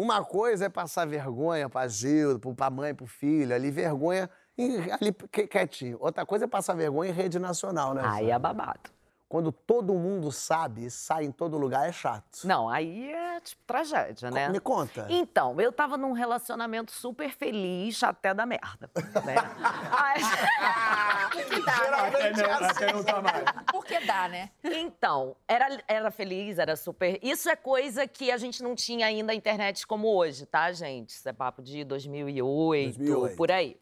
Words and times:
uma 0.00 0.24
coisa 0.24 0.66
é 0.66 0.68
passar 0.68 1.06
vergonha 1.06 1.68
pra 1.68 1.88
Gilda, 1.88 2.38
pro- 2.38 2.54
pra 2.54 2.70
mãe, 2.70 2.94
pro 2.94 3.06
filho, 3.06 3.54
ali, 3.54 3.70
vergonha 3.70 4.30
em- 4.56 4.90
ali 4.92 5.12
que- 5.30 5.46
quietinho. 5.48 5.96
Outra 6.00 6.24
coisa 6.24 6.44
é 6.44 6.48
passar 6.48 6.74
vergonha 6.74 7.10
em 7.10 7.14
rede 7.14 7.38
nacional, 7.38 7.92
né? 7.94 8.02
Aí 8.04 8.30
é 8.30 8.38
babado. 8.38 8.90
Quando 9.28 9.52
todo 9.52 9.92
mundo 9.92 10.32
sabe 10.32 10.86
e 10.86 10.90
sai 10.90 11.24
em 11.26 11.30
todo 11.30 11.58
lugar, 11.58 11.86
é 11.86 11.92
chato. 11.92 12.44
Não, 12.44 12.66
aí 12.66 13.12
é 13.12 13.38
tipo 13.40 13.60
tragédia, 13.66 14.30
né? 14.30 14.48
Me 14.48 14.58
conta. 14.58 15.04
Então, 15.10 15.60
eu 15.60 15.70
tava 15.70 15.98
num 15.98 16.12
relacionamento 16.12 16.90
super 16.92 17.30
feliz 17.32 18.02
até 18.02 18.32
da 18.32 18.46
merda. 18.46 18.90
Né? 19.26 19.34
Aí- 19.92 20.22
Que 21.30 21.60
dá, 21.60 21.90
né? 21.90 21.98
Até 22.06 22.32
não, 22.32 22.68
até 22.70 22.92
não 22.94 23.04
tá 23.04 23.20
mais. 23.20 23.44
Porque 23.98 24.06
dá, 24.06 24.28
né? 24.28 24.50
Então, 24.64 25.36
era, 25.46 25.82
era 25.88 26.10
feliz, 26.10 26.58
era 26.58 26.76
super. 26.76 27.18
Isso 27.22 27.48
é 27.48 27.56
coisa 27.56 28.06
que 28.06 28.30
a 28.30 28.36
gente 28.36 28.62
não 28.62 28.74
tinha 28.74 29.06
ainda 29.06 29.32
a 29.32 29.34
internet 29.34 29.86
como 29.86 30.08
hoje, 30.08 30.46
tá, 30.46 30.70
gente? 30.72 31.10
Isso 31.10 31.28
é 31.28 31.32
papo 31.32 31.62
de 31.62 31.84
2008, 31.84 32.98
2008. 32.98 33.36
por 33.36 33.50
aí. 33.50 33.76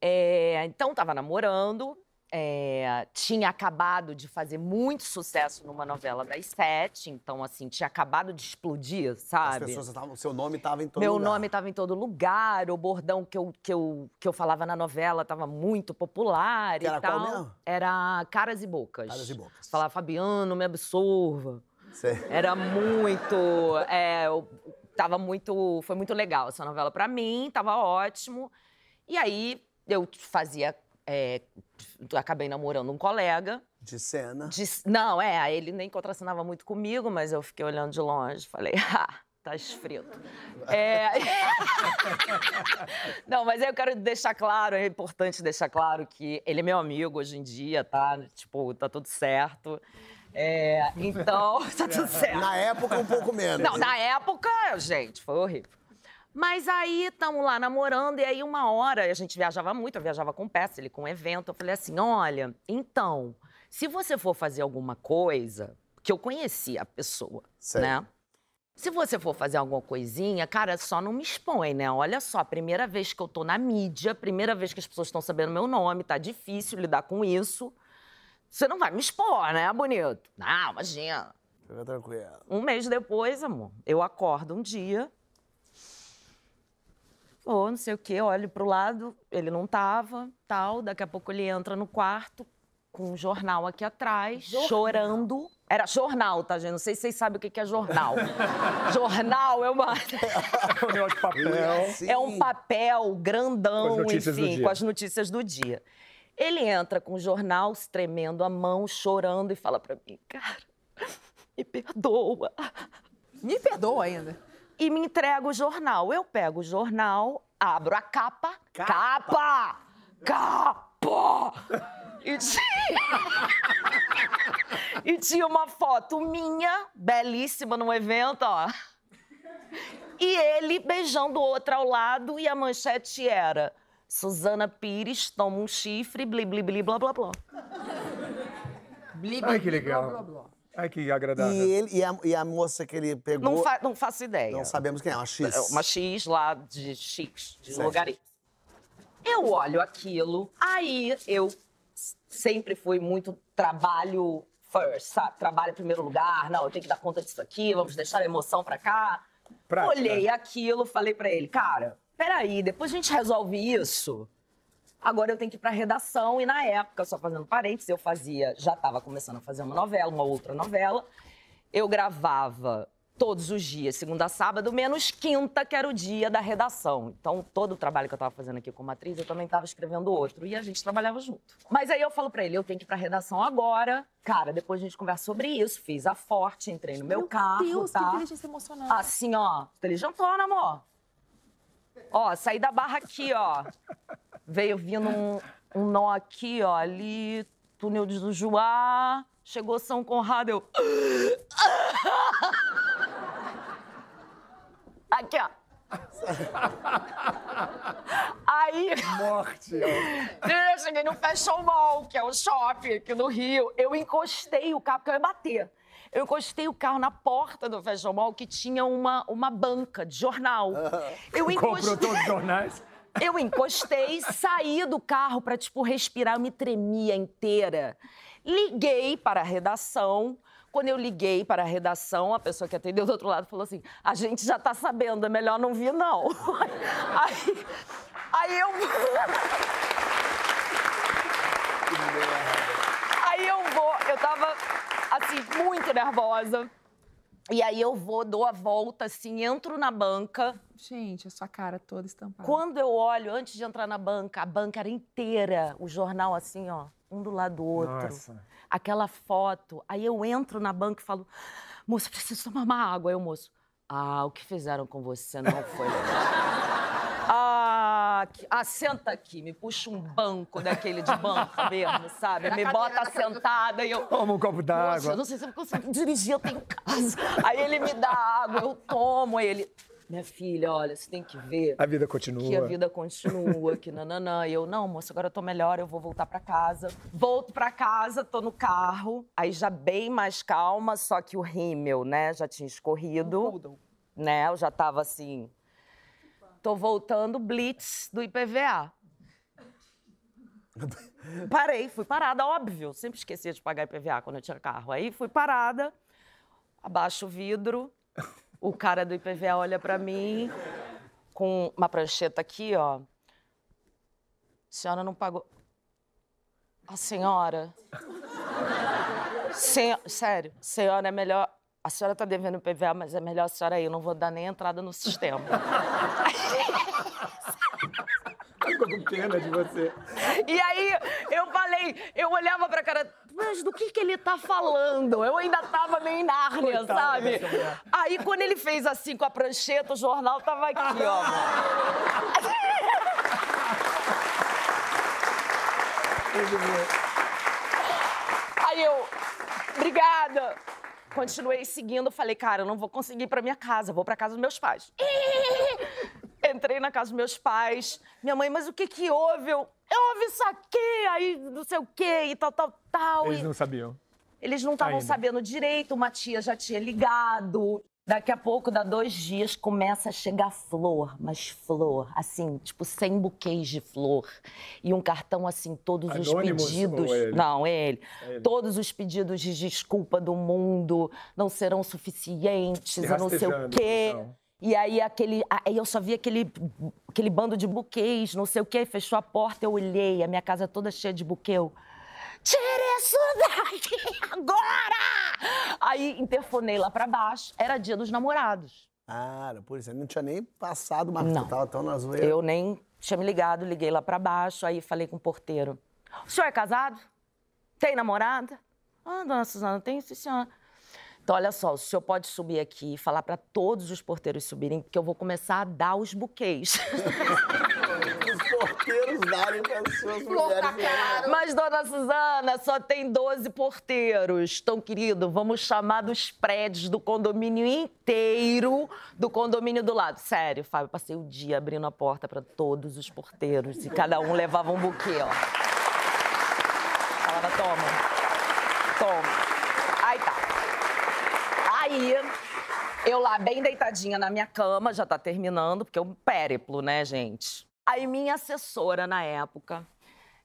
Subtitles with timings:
[0.00, 1.96] É, então, tava namorando,
[2.32, 8.32] é, tinha acabado de fazer muito sucesso numa novela das sete, então, assim, tinha acabado
[8.32, 9.66] de explodir, As sabe?
[9.66, 10.16] pessoas estavam.
[10.16, 11.24] Seu nome estava em todo Meu lugar.
[11.30, 14.74] nome estava em todo lugar, o bordão que eu, que eu, que eu falava na
[14.74, 17.30] novela estava muito popular Que e era qual tal.
[17.30, 17.54] mesmo?
[17.64, 19.08] Era Caras e Bocas.
[19.08, 19.68] Caras e Bocas.
[19.70, 21.62] Falava, Fabiano, me absorva.
[21.92, 22.14] Sei.
[22.28, 23.78] Era muito.
[23.88, 24.48] É, eu-
[24.96, 25.80] tava muito.
[25.82, 28.50] Foi muito legal essa novela pra mim, tava ótimo.
[29.06, 30.74] E aí eu fazia.
[31.06, 31.40] É,
[32.14, 33.62] acabei namorando um colega.
[33.80, 34.48] De cena.
[34.48, 38.48] de- não, é, ele nem contracenava muito comigo, mas eu fiquei olhando de longe.
[38.48, 40.18] Falei, ah, tá esfrito.
[40.68, 41.08] É...
[43.28, 47.18] não, mas eu quero deixar claro, é importante deixar claro que ele é meu amigo
[47.18, 48.18] hoje em dia, tá?
[48.34, 49.80] Tipo, tá tudo certo.
[50.32, 52.40] É, então, tá tudo certo.
[52.40, 53.60] Na época, um pouco menos.
[53.60, 55.70] Não, na época, gente, foi horrível.
[56.34, 60.32] Mas aí, estamos lá namorando, e aí uma hora, a gente viajava muito, eu viajava
[60.32, 61.50] com peça, ele com evento.
[61.50, 63.36] Eu falei assim: olha, então,
[63.70, 67.80] se você for fazer alguma coisa, que eu conhecia a pessoa, Sei.
[67.80, 68.04] né?
[68.74, 71.88] Se você for fazer alguma coisinha, cara, só não me expõe, né?
[71.88, 75.20] Olha só, primeira vez que eu tô na mídia, primeira vez que as pessoas estão
[75.20, 77.72] sabendo meu nome, tá difícil lidar com isso.
[78.50, 80.28] Você não vai me expor, né, bonito?
[80.36, 81.32] Não, imagina.
[81.66, 82.40] Fica tranquilo.
[82.48, 85.10] Um mês depois, amor, eu acordo um dia.
[87.44, 90.80] Ou não sei o quê, olho pro lado, ele não tava, tal.
[90.80, 92.46] Daqui a pouco ele entra no quarto
[92.90, 95.48] com um jornal aqui atrás, chorando.
[95.68, 96.70] Era jornal, tá, gente?
[96.70, 98.14] Não sei se vocês sabem o que é jornal.
[98.94, 99.92] jornal é uma.
[99.92, 102.08] Um negócio de papel.
[102.08, 104.64] É um papel grandão, Com as notícias do enfim, dia.
[104.64, 105.82] com as notícias do dia.
[106.36, 110.62] Ele entra com o jornal, tremendo a mão, chorando e fala pra mim, cara,
[111.56, 112.52] me perdoa.
[113.42, 114.38] Me perdoa ainda.
[114.78, 116.12] E me entrega o jornal.
[116.12, 118.54] Eu pego o jornal, abro a capa.
[118.72, 119.80] Capa!
[120.24, 121.52] Capa!
[122.24, 122.62] E tinha...
[125.04, 128.68] e tinha uma foto minha, belíssima, num evento, ó.
[130.18, 133.72] E ele beijando outra ao lado e a manchete era
[134.08, 137.32] Suzana Pires toma um chifre, bli, bli, bli, blá, blá, blá.
[139.14, 140.10] Bli, Ai, bli, que legal.
[140.10, 140.53] blá, blá, blá.
[140.76, 141.52] Ai, que agradável.
[141.54, 143.50] E, ele, e, a, e a moça que ele pegou.
[143.56, 144.50] Não, fa- não faço ideia.
[144.50, 145.54] Não sabemos quem é, uma X.
[145.54, 147.84] É Uma X lá de X, de Certo.
[147.86, 148.22] logaritmo.
[149.24, 151.48] Eu olho aquilo, aí eu
[152.28, 155.38] sempre fui muito trabalho first, sabe?
[155.38, 158.24] Trabalho em primeiro lugar, não, eu tenho que dar conta disso aqui, vamos deixar a
[158.24, 159.24] emoção pra cá.
[159.68, 159.96] Prática.
[159.98, 164.28] Olhei aquilo, falei pra ele, cara, peraí, depois a gente resolve isso.
[165.04, 168.54] Agora eu tenho que ir pra redação e na época, só fazendo parênteses, eu fazia,
[168.56, 171.04] já estava começando a fazer uma novela, uma outra novela.
[171.70, 172.88] Eu gravava
[173.18, 177.14] todos os dias, segunda a sábado, menos quinta, que era o dia da redação.
[177.20, 180.10] Então, todo o trabalho que eu estava fazendo aqui como atriz, eu também estava escrevendo
[180.10, 180.46] outro.
[180.46, 181.54] E a gente trabalhava junto.
[181.68, 184.06] Mas aí eu falo pra ele, eu tenho que ir pra redação agora.
[184.22, 185.82] Cara, depois a gente conversa sobre isso.
[185.82, 188.00] Fiz a forte, entrei no meu, carro, Deus, tá?
[188.00, 188.90] que inteligência emocional.
[188.98, 189.66] Assim, ó.
[189.76, 190.82] Inteligentona, amor.
[192.10, 193.64] Ó, saí da barra aqui, ó.
[194.46, 195.40] Veio vindo um,
[195.74, 196.74] um nó aqui, ó.
[196.74, 199.24] Ali, túnel de Juá.
[199.42, 200.66] Chegou São Conrado, eu...
[205.10, 205.48] Aqui, ó.
[208.46, 208.94] Aí...
[209.18, 209.76] Morte.
[209.76, 213.72] Eu cheguei no Fashion Mall, que é o shopping aqui no Rio.
[213.76, 215.70] Eu encostei o carro, porque eu ia bater.
[216.10, 220.16] Eu encostei o carro na porta do Fashion Mall, que tinha uma, uma banca de
[220.16, 220.72] jornal.
[221.32, 222.82] Eu Comprou encostei, todos os jornais.
[223.20, 226.34] Eu encostei, saí do carro pra, tipo, respirar.
[226.34, 227.96] Eu me tremia inteira.
[228.44, 230.36] Liguei para a redação.
[230.72, 233.80] Quando eu liguei para a redação, a pessoa que atendeu do outro lado falou assim:
[234.02, 236.26] a gente já tá sabendo, é melhor não vir, não.
[237.14, 237.66] Aí,
[238.32, 238.68] aí eu.
[243.30, 244.54] Aí eu vou, eu tava,
[245.10, 246.68] assim, muito nervosa.
[247.50, 250.58] E aí eu vou, dou a volta, assim, entro na banca.
[250.76, 252.46] Gente, a sua cara toda estampada.
[252.46, 256.70] Quando eu olho, antes de entrar na banca, a banca era inteira, o jornal assim,
[256.70, 257.94] ó, um do lado do outro.
[257.94, 258.42] Nossa.
[258.70, 259.84] Aquela foto.
[259.86, 261.26] Aí eu entro na banca e falo,
[261.86, 263.10] moço, preciso tomar uma água.
[263.10, 263.50] Aí o moço,
[263.86, 265.86] Ah, o que fizeram com você não foi.
[268.54, 272.50] que- ah, senta aqui, me puxa um banco daquele de banco mesmo, sabe?
[272.50, 274.06] Me bota sentada e eu.
[274.06, 275.16] Toma um copo Nossa, eu d'água.
[275.16, 277.16] não sei se eu consigo dirigir, eu tenho em casa.
[277.44, 279.70] Aí ele me dá água, eu tomo, aí ele.
[280.06, 282.46] Minha filha, olha, você tem que ver A vida continua.
[282.46, 284.46] que a vida continua, que nananã.
[284.46, 286.88] E eu, não, moça, agora eu tô melhor, eu vou voltar pra casa.
[287.12, 292.04] Volto pra casa, tô no carro, aí já bem mais calma, só que o rímel,
[292.04, 293.78] né, já tinha escorrido,
[294.14, 295.50] né, eu já tava assim...
[296.64, 298.90] Tô voltando, blitz do IPVA.
[301.50, 302.94] Parei, fui parada, óbvio.
[302.94, 304.90] Sempre esquecia de pagar IPVA quando eu tinha carro.
[304.90, 305.92] Aí fui parada,
[306.82, 307.92] abaixo o vidro,
[308.58, 310.50] o cara do IPVA olha pra mim
[311.34, 312.96] com uma prancheta aqui, ó.
[312.96, 313.02] A
[314.70, 315.46] senhora não pagou.
[316.86, 317.74] A senhora.
[319.52, 321.53] Sen- Sério, senhora é melhor.
[321.84, 323.84] A senhora tá devendo IPVA, mas é melhor a senhora ir.
[323.84, 325.38] Eu não vou dar nem entrada no sistema.
[328.64, 329.92] Ficou com pena de você.
[330.48, 330.96] E aí
[331.30, 335.22] eu falei, eu olhava pra cara, mas do que que ele tá falando?
[335.22, 337.38] Eu ainda tava meio em Nárnia, Coitada sabe?
[337.92, 341.22] Aí quando ele fez assim com a prancheta, o jornal tava aqui, ó.
[348.66, 349.06] Aí eu,
[349.76, 350.56] obrigada.
[351.14, 354.34] Continuei seguindo, falei, cara, eu não vou conseguir ir pra minha casa, vou pra casa
[354.34, 354.92] dos meus pais.
[356.54, 358.00] Entrei na casa dos meus pais.
[358.22, 359.48] Minha mãe, mas o que que houve?
[359.50, 363.26] Eu, eu houve isso aqui, aí não sei o quê, e tal, tal, tal.
[363.26, 363.96] Eles E- não sabiam.
[364.42, 367.82] eles não estavam sabendo direito, uma tia já tinha ligado.
[368.06, 373.18] Daqui a pouco, dá dois dias, começa a chegar flor, mas flor, assim, tipo, 100
[373.18, 374.28] buquês de flor.
[374.82, 377.10] E um cartão, assim, todos os Anônimos pedidos.
[377.10, 377.32] ele?
[377.32, 378.00] Não, ele.
[378.22, 378.40] É ele.
[378.40, 384.08] Todos os pedidos de desculpa do mundo não serão suficientes, E não sei o quê.
[384.10, 384.36] então.
[384.60, 386.50] E aí, aquele, aí eu só vi aquele,
[387.08, 390.42] aquele bando de buquês, não sei o quê, fechou a porta, eu olhei, a minha
[390.42, 391.52] casa toda cheia de buquê.
[391.52, 391.72] Eu,
[392.44, 393.96] Tire isso daqui
[394.30, 395.76] agora!
[395.80, 398.86] Aí interfonei lá pra baixo, era dia dos namorados.
[399.08, 399.92] Ah, era por isso.
[399.94, 401.48] Não tinha nem passado, mas Não.
[401.48, 402.24] tava tão na zoeira.
[402.24, 405.78] Eu nem tinha me ligado, liguei lá pra baixo, aí falei com o porteiro.
[406.26, 407.00] O senhor é casado?
[407.78, 408.58] Tem namorada?
[409.04, 410.48] Ah, dona Suzana, tem sim, senhora.
[411.22, 414.82] Então, olha só, o senhor pode subir aqui e falar pra todos os porteiros subirem,
[414.82, 416.78] porque eu vou começar a dar os buquês.
[418.44, 420.60] Os porteiros darem para as suas mulheres.
[420.60, 421.30] tá caro.
[421.30, 424.60] Mas, dona Suzana, só tem 12 porteiros.
[424.62, 430.18] Então, querido, vamos chamar dos prédios do condomínio inteiro do condomínio do lado.
[430.18, 434.32] Sério, Fábio, passei o dia abrindo a porta para todos os porteiros e cada um
[434.32, 435.28] levava um buquê, ó.
[437.22, 437.84] Falava, toma,
[438.98, 439.44] toma.
[440.06, 440.34] Aí tá.
[441.80, 442.16] Aí,
[443.06, 447.04] eu lá bem deitadinha na minha cama, já tá terminando, porque é um périplo, né,
[447.04, 447.66] gente?
[447.86, 449.86] Aí minha assessora na época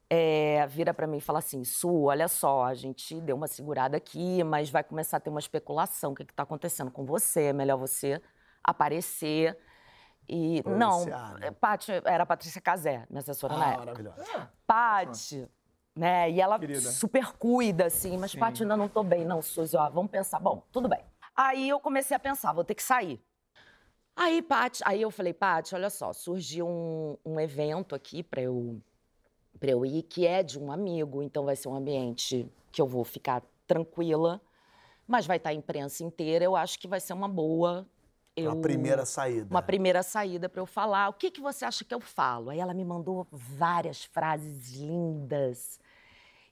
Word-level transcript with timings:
é, 0.10 0.66
vira 0.68 0.94
pra 0.94 1.08
mim 1.08 1.18
e 1.18 1.22
fala 1.22 1.40
assim: 1.40 1.64
Su, 1.64 2.04
olha 2.06 2.28
só, 2.28 2.64
a 2.66 2.74
gente 2.74 3.20
deu 3.22 3.36
uma 3.36 3.48
segurada 3.48 3.96
aqui, 3.98 4.44
mas 4.44 4.70
vai 4.70 4.84
começar 4.84 5.18
a 5.18 5.20
ter 5.20 5.30
uma 5.30 5.40
especulação. 5.40 6.12
O 6.12 6.16
que, 6.16 6.26
que 6.26 6.34
tá 6.34 6.44
acontecendo 6.44 6.92
com 6.92 7.06
você? 7.06 7.46
É 7.46 7.54
melhor 7.54 7.78
você 7.78 8.22
aparecer. 8.64 9.58
E. 10.28 10.64
Não, 10.66 11.06
né? 11.06 11.52
Paty, 11.52 11.92
era 12.06 12.24
a 12.24 12.26
Patrícia 12.26 12.62
Casé, 12.62 13.06
minha 13.10 13.20
assessora 13.20 13.56
na 13.56 13.66
Ah, 13.66 13.70
época. 13.70 13.86
maravilhosa. 13.86 14.52
Paty, 14.68 15.48
né? 15.96 16.30
E 16.30 16.42
ela 16.42 16.60
Querida. 16.60 16.82
super 16.82 17.34
cuida, 17.34 17.86
assim, 17.86 18.18
mas 18.18 18.32
Sim. 18.32 18.40
Paty, 18.40 18.64
ainda 18.64 18.78
não 18.78 18.88
tô 18.88 19.04
bem, 19.04 19.26
não, 19.26 19.42
Suzy, 19.42 19.78
ó, 19.78 19.90
vamos 19.90 20.12
pensar. 20.12 20.40
Bom, 20.40 20.64
tudo 20.72 20.88
bem. 20.90 21.04
Aí 21.36 21.70
eu 21.70 21.80
comecei 21.80 22.16
a 22.16 22.20
pensar, 22.20 22.52
vou 22.54 22.64
ter 22.64 22.76
que 22.76 22.84
sair. 22.84 23.24
Aí, 24.22 24.42
Paty, 24.42 24.84
aí 24.86 25.02
eu 25.02 25.10
falei, 25.10 25.32
Paty, 25.34 25.74
olha 25.74 25.90
só, 25.90 26.12
surgiu 26.12 26.68
um, 26.68 27.16
um 27.26 27.40
evento 27.40 27.96
aqui 27.96 28.22
pra 28.22 28.42
eu, 28.42 28.78
pra 29.58 29.72
eu 29.72 29.86
ir, 29.86 30.04
que 30.04 30.28
é 30.28 30.44
de 30.44 30.60
um 30.60 30.74
amigo, 30.74 31.24
então 31.24 31.46
vai 31.46 31.56
ser 31.56 31.70
um 31.70 31.74
ambiente 31.74 32.46
que 32.70 32.82
eu 32.82 32.86
vou 32.86 33.06
ficar 33.06 33.42
tranquila, 33.66 34.42
mas 35.08 35.26
vai 35.26 35.38
estar 35.38 35.52
a 35.52 35.54
imprensa 35.54 36.04
inteira, 36.04 36.44
eu 36.44 36.54
acho 36.54 36.78
que 36.78 36.86
vai 36.86 37.00
ser 37.00 37.14
uma 37.14 37.30
boa. 37.30 37.88
Eu, 38.36 38.52
A 38.52 38.56
primeira 38.58 39.06
saída. 39.06 39.48
uma 39.50 39.62
primeira 39.62 40.04
saída 40.04 40.50
para 40.50 40.62
eu 40.62 40.66
falar. 40.66 41.08
O 41.08 41.14
que, 41.14 41.32
que 41.32 41.40
você 41.40 41.64
acha 41.64 41.86
que 41.86 41.94
eu 41.96 42.02
falo? 42.02 42.50
Aí 42.50 42.60
ela 42.60 42.74
me 42.74 42.84
mandou 42.84 43.26
várias 43.32 44.04
frases 44.04 44.74
lindas. 44.74 45.80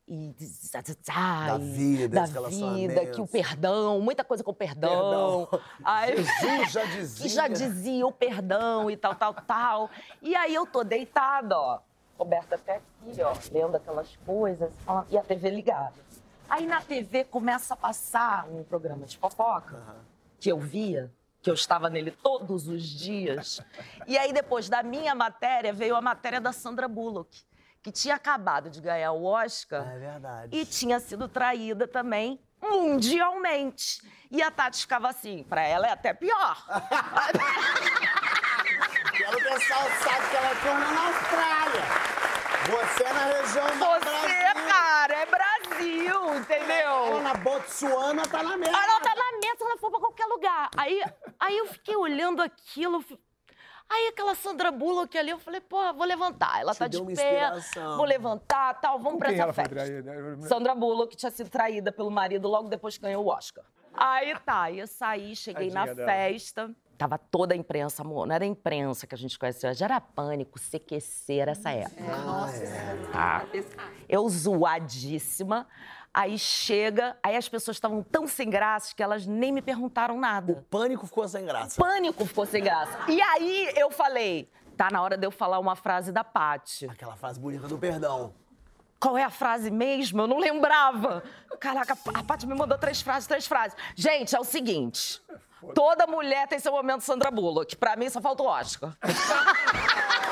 E 0.10 0.34
Da 0.72 1.54
ai, 1.54 1.60
vida, 1.60 2.08
da 2.08 2.48
vida, 2.48 3.06
que 3.08 3.20
o 3.20 3.28
perdão, 3.28 4.00
muita 4.00 4.24
coisa 4.24 4.42
com 4.42 4.54
perdão. 4.54 5.46
Perdão. 5.48 5.68
Aí, 5.84 6.16
Jesus 6.16 6.72
já 6.72 6.86
dizia. 6.86 7.24
que 7.24 7.30
já 7.30 7.48
dizia 7.50 8.08
o 8.08 8.12
perdão 8.12 8.90
e 8.90 8.96
tal, 8.96 9.14
tal, 9.16 9.34
tal. 9.34 9.90
E 10.22 10.34
aí 10.34 10.56
eu 10.56 10.66
tô 10.66 10.82
deitada, 10.82 11.60
ó, 11.60 11.80
coberta 12.18 12.56
até 12.56 12.78
aqui, 12.78 13.22
ó, 13.22 13.34
lendo 13.52 13.76
aquelas 13.76 14.16
coisas, 14.26 14.72
ó, 14.88 15.04
e 15.10 15.18
a 15.18 15.22
TV 15.22 15.50
ligada. 15.50 15.94
Aí 16.50 16.66
na 16.66 16.80
TV 16.80 17.26
começa 17.26 17.74
a 17.74 17.78
passar 17.78 18.48
um 18.48 18.64
programa 18.64 19.06
de 19.06 19.18
fofoca 19.18 19.98
que 20.40 20.50
eu 20.50 20.58
via, 20.58 21.12
que 21.42 21.50
eu 21.50 21.54
estava 21.54 21.90
nele 21.90 22.12
todos 22.12 22.70
os 22.70 22.84
dias. 22.84 23.62
E 24.08 24.18
aí, 24.18 24.32
depois 24.32 24.70
da 24.70 24.82
minha 24.82 25.14
matéria, 25.14 25.74
veio 25.74 25.98
a 25.98 26.02
matéria 26.02 26.40
da 26.40 26.54
Sandra 26.54 26.88
Bullock, 26.88 27.44
que 27.82 27.92
tinha 27.92 28.16
acabado 28.16 28.70
de 28.70 28.82
ganhar 28.82 29.12
o 29.14 29.24
Oscar 29.26 29.88
É 29.88 29.98
verdade. 30.00 30.56
e 30.58 30.66
tinha 30.66 31.00
sido 31.00 31.28
traída 31.28 31.88
também 31.88 32.40
mundialmente. 32.62 34.02
E 34.32 34.42
a 34.42 34.50
Tati 34.52 34.82
ficava 34.82 35.08
assim, 35.10 35.44
pra 35.44 35.62
ela 35.62 35.88
é 35.88 35.92
até 35.92 36.14
pior. 36.14 36.58
Quero 39.18 39.38
o 39.38 39.44
pessoal 39.44 39.82
sabe 40.04 40.30
que 40.30 40.36
ela 40.36 40.50
é 40.52 40.56
torna 40.56 40.92
na 40.92 41.08
Austrália. 41.08 41.82
Você 42.70 43.04
é 43.04 43.14
na 43.14 43.26
região 43.26 43.68
do 43.68 43.74
Você, 43.86 44.00
Brasil. 44.00 44.68
cara, 44.70 45.14
é 45.14 45.26
Brasil, 45.26 46.36
entendeu? 46.36 46.92
Ela 47.08 47.22
na 47.22 47.34
Botsuana 47.36 48.28
tá 48.28 48.44
na 48.44 48.58
merda. 48.58 48.78
Ela 48.78 49.00
tá 49.00 49.16
na 49.16 49.32
mesa, 49.40 49.58
ela 49.64 49.78
foi 49.78 49.90
pra 49.90 50.00
qualquer 50.00 50.26
lugar. 50.26 50.70
Aí, 50.76 51.02
aí 51.40 51.58
eu 51.58 51.68
fiquei 51.68 51.96
olhando 51.96 52.42
aquilo. 52.42 53.04
Aí 53.90 54.08
aquela 54.10 54.36
Sandra 54.36 54.70
Bullock 54.72 55.18
ali, 55.18 55.30
eu 55.32 55.40
falei, 55.40 55.62
pô, 55.62 55.78
vou 55.94 56.06
levantar. 56.06 56.60
Ela 56.60 56.74
Te 56.74 56.80
tá 56.80 56.88
de 56.88 56.98
pé, 57.04 57.12
inspiração. 57.14 57.96
vou 57.98 58.06
levantar, 58.06 58.74
tal, 58.82 58.98
vamos 58.98 59.14
Com 59.14 59.20
pra 59.20 59.30
quem 59.30 59.40
essa 59.40 59.54
festa. 59.54 59.76
Eu- 59.88 60.42
Sandra 60.42 60.76
Bullock 60.76 61.16
tinha 61.16 61.32
sido 61.32 61.50
traída 61.50 61.92
pelo 61.92 62.12
marido 62.12 62.48
logo 62.48 62.68
depois 62.68 62.98
que 62.98 63.04
ganhou 63.04 63.24
o 63.26 63.30
Oscar. 63.30 63.64
Aí 63.94 64.38
tá, 64.46 64.70
ia 64.70 64.86
sair, 64.86 65.36
cheguei 65.36 65.70
na 65.72 65.86
Tadinha 65.88 65.96
dela. 65.96 66.08
festa. 66.12 66.76
Tava 66.98 67.18
toda 67.18 67.54
a 67.54 67.58
imprensa, 67.58 68.02
amor. 68.02 68.26
Não 68.26 68.34
era 68.34 68.44
a 68.44 68.48
imprensa 68.48 69.06
que 69.06 69.14
a 69.14 69.18
gente 69.18 69.38
conhece 69.38 69.68
hoje, 69.68 69.84
era 69.84 70.02
pânico, 70.02 70.60
CQC, 70.60 71.34
era 71.34 71.52
essa 71.52 71.70
época. 71.70 72.04
Tá. 73.12 73.46
Eu 74.10 74.28
zoadíssima. 74.28 75.68
Aí 76.14 76.40
chega, 76.40 77.16
aí 77.22 77.36
as 77.36 77.48
pessoas 77.48 77.78
estavam 77.78 78.02
tão 78.02 78.28
sem 78.28 78.50
graça 78.50 78.96
que 78.96 79.04
elas 79.04 79.28
nem 79.28 79.52
me 79.52 79.62
perguntaram 79.62 80.20
nada. 80.20 80.66
Pânico 80.68 81.06
ficou 81.06 81.28
sem 81.28 81.46
graça. 81.46 81.80
Pânico 81.80 82.26
ficou 82.26 82.46
sem 82.48 82.64
graça. 82.64 82.98
E 83.08 83.22
aí 83.22 83.72
eu 83.76 83.92
falei, 83.92 84.50
tá 84.76 84.90
na 84.90 85.00
hora 85.00 85.16
de 85.16 85.28
eu 85.28 85.30
falar 85.30 85.60
uma 85.60 85.76
frase 85.76 86.12
da 86.12 86.24
Paty. 86.24 86.88
Aquela 86.88 87.16
frase 87.16 87.40
bonita 87.40 87.68
do 87.68 87.78
perdão. 87.78 88.34
Qual 89.00 89.16
é 89.16 89.24
a 89.24 89.30
frase 89.30 89.70
mesmo? 89.70 90.24
Eu 90.24 90.28
não 90.28 90.40
lembrava. 90.40 91.22
Caraca, 91.60 91.96
a 92.16 92.24
Paty 92.24 92.48
me 92.48 92.56
mandou 92.56 92.80
três 92.80 93.00
frases, 93.00 93.28
três 93.28 93.46
frases. 93.46 93.78
Gente, 93.96 94.36
é 94.36 94.40
o 94.40 94.44
seguinte. 94.44 95.22
Toda 95.74 96.08
mulher 96.08 96.48
tem 96.48 96.60
seu 96.60 96.72
momento 96.72 97.02
Sandra 97.02 97.32
Bullock. 97.32 97.76
Pra 97.76 97.96
mim, 97.96 98.10
só 98.10 98.22
falta 98.22 98.44
o 98.44 98.48
Oscar. 98.48 98.96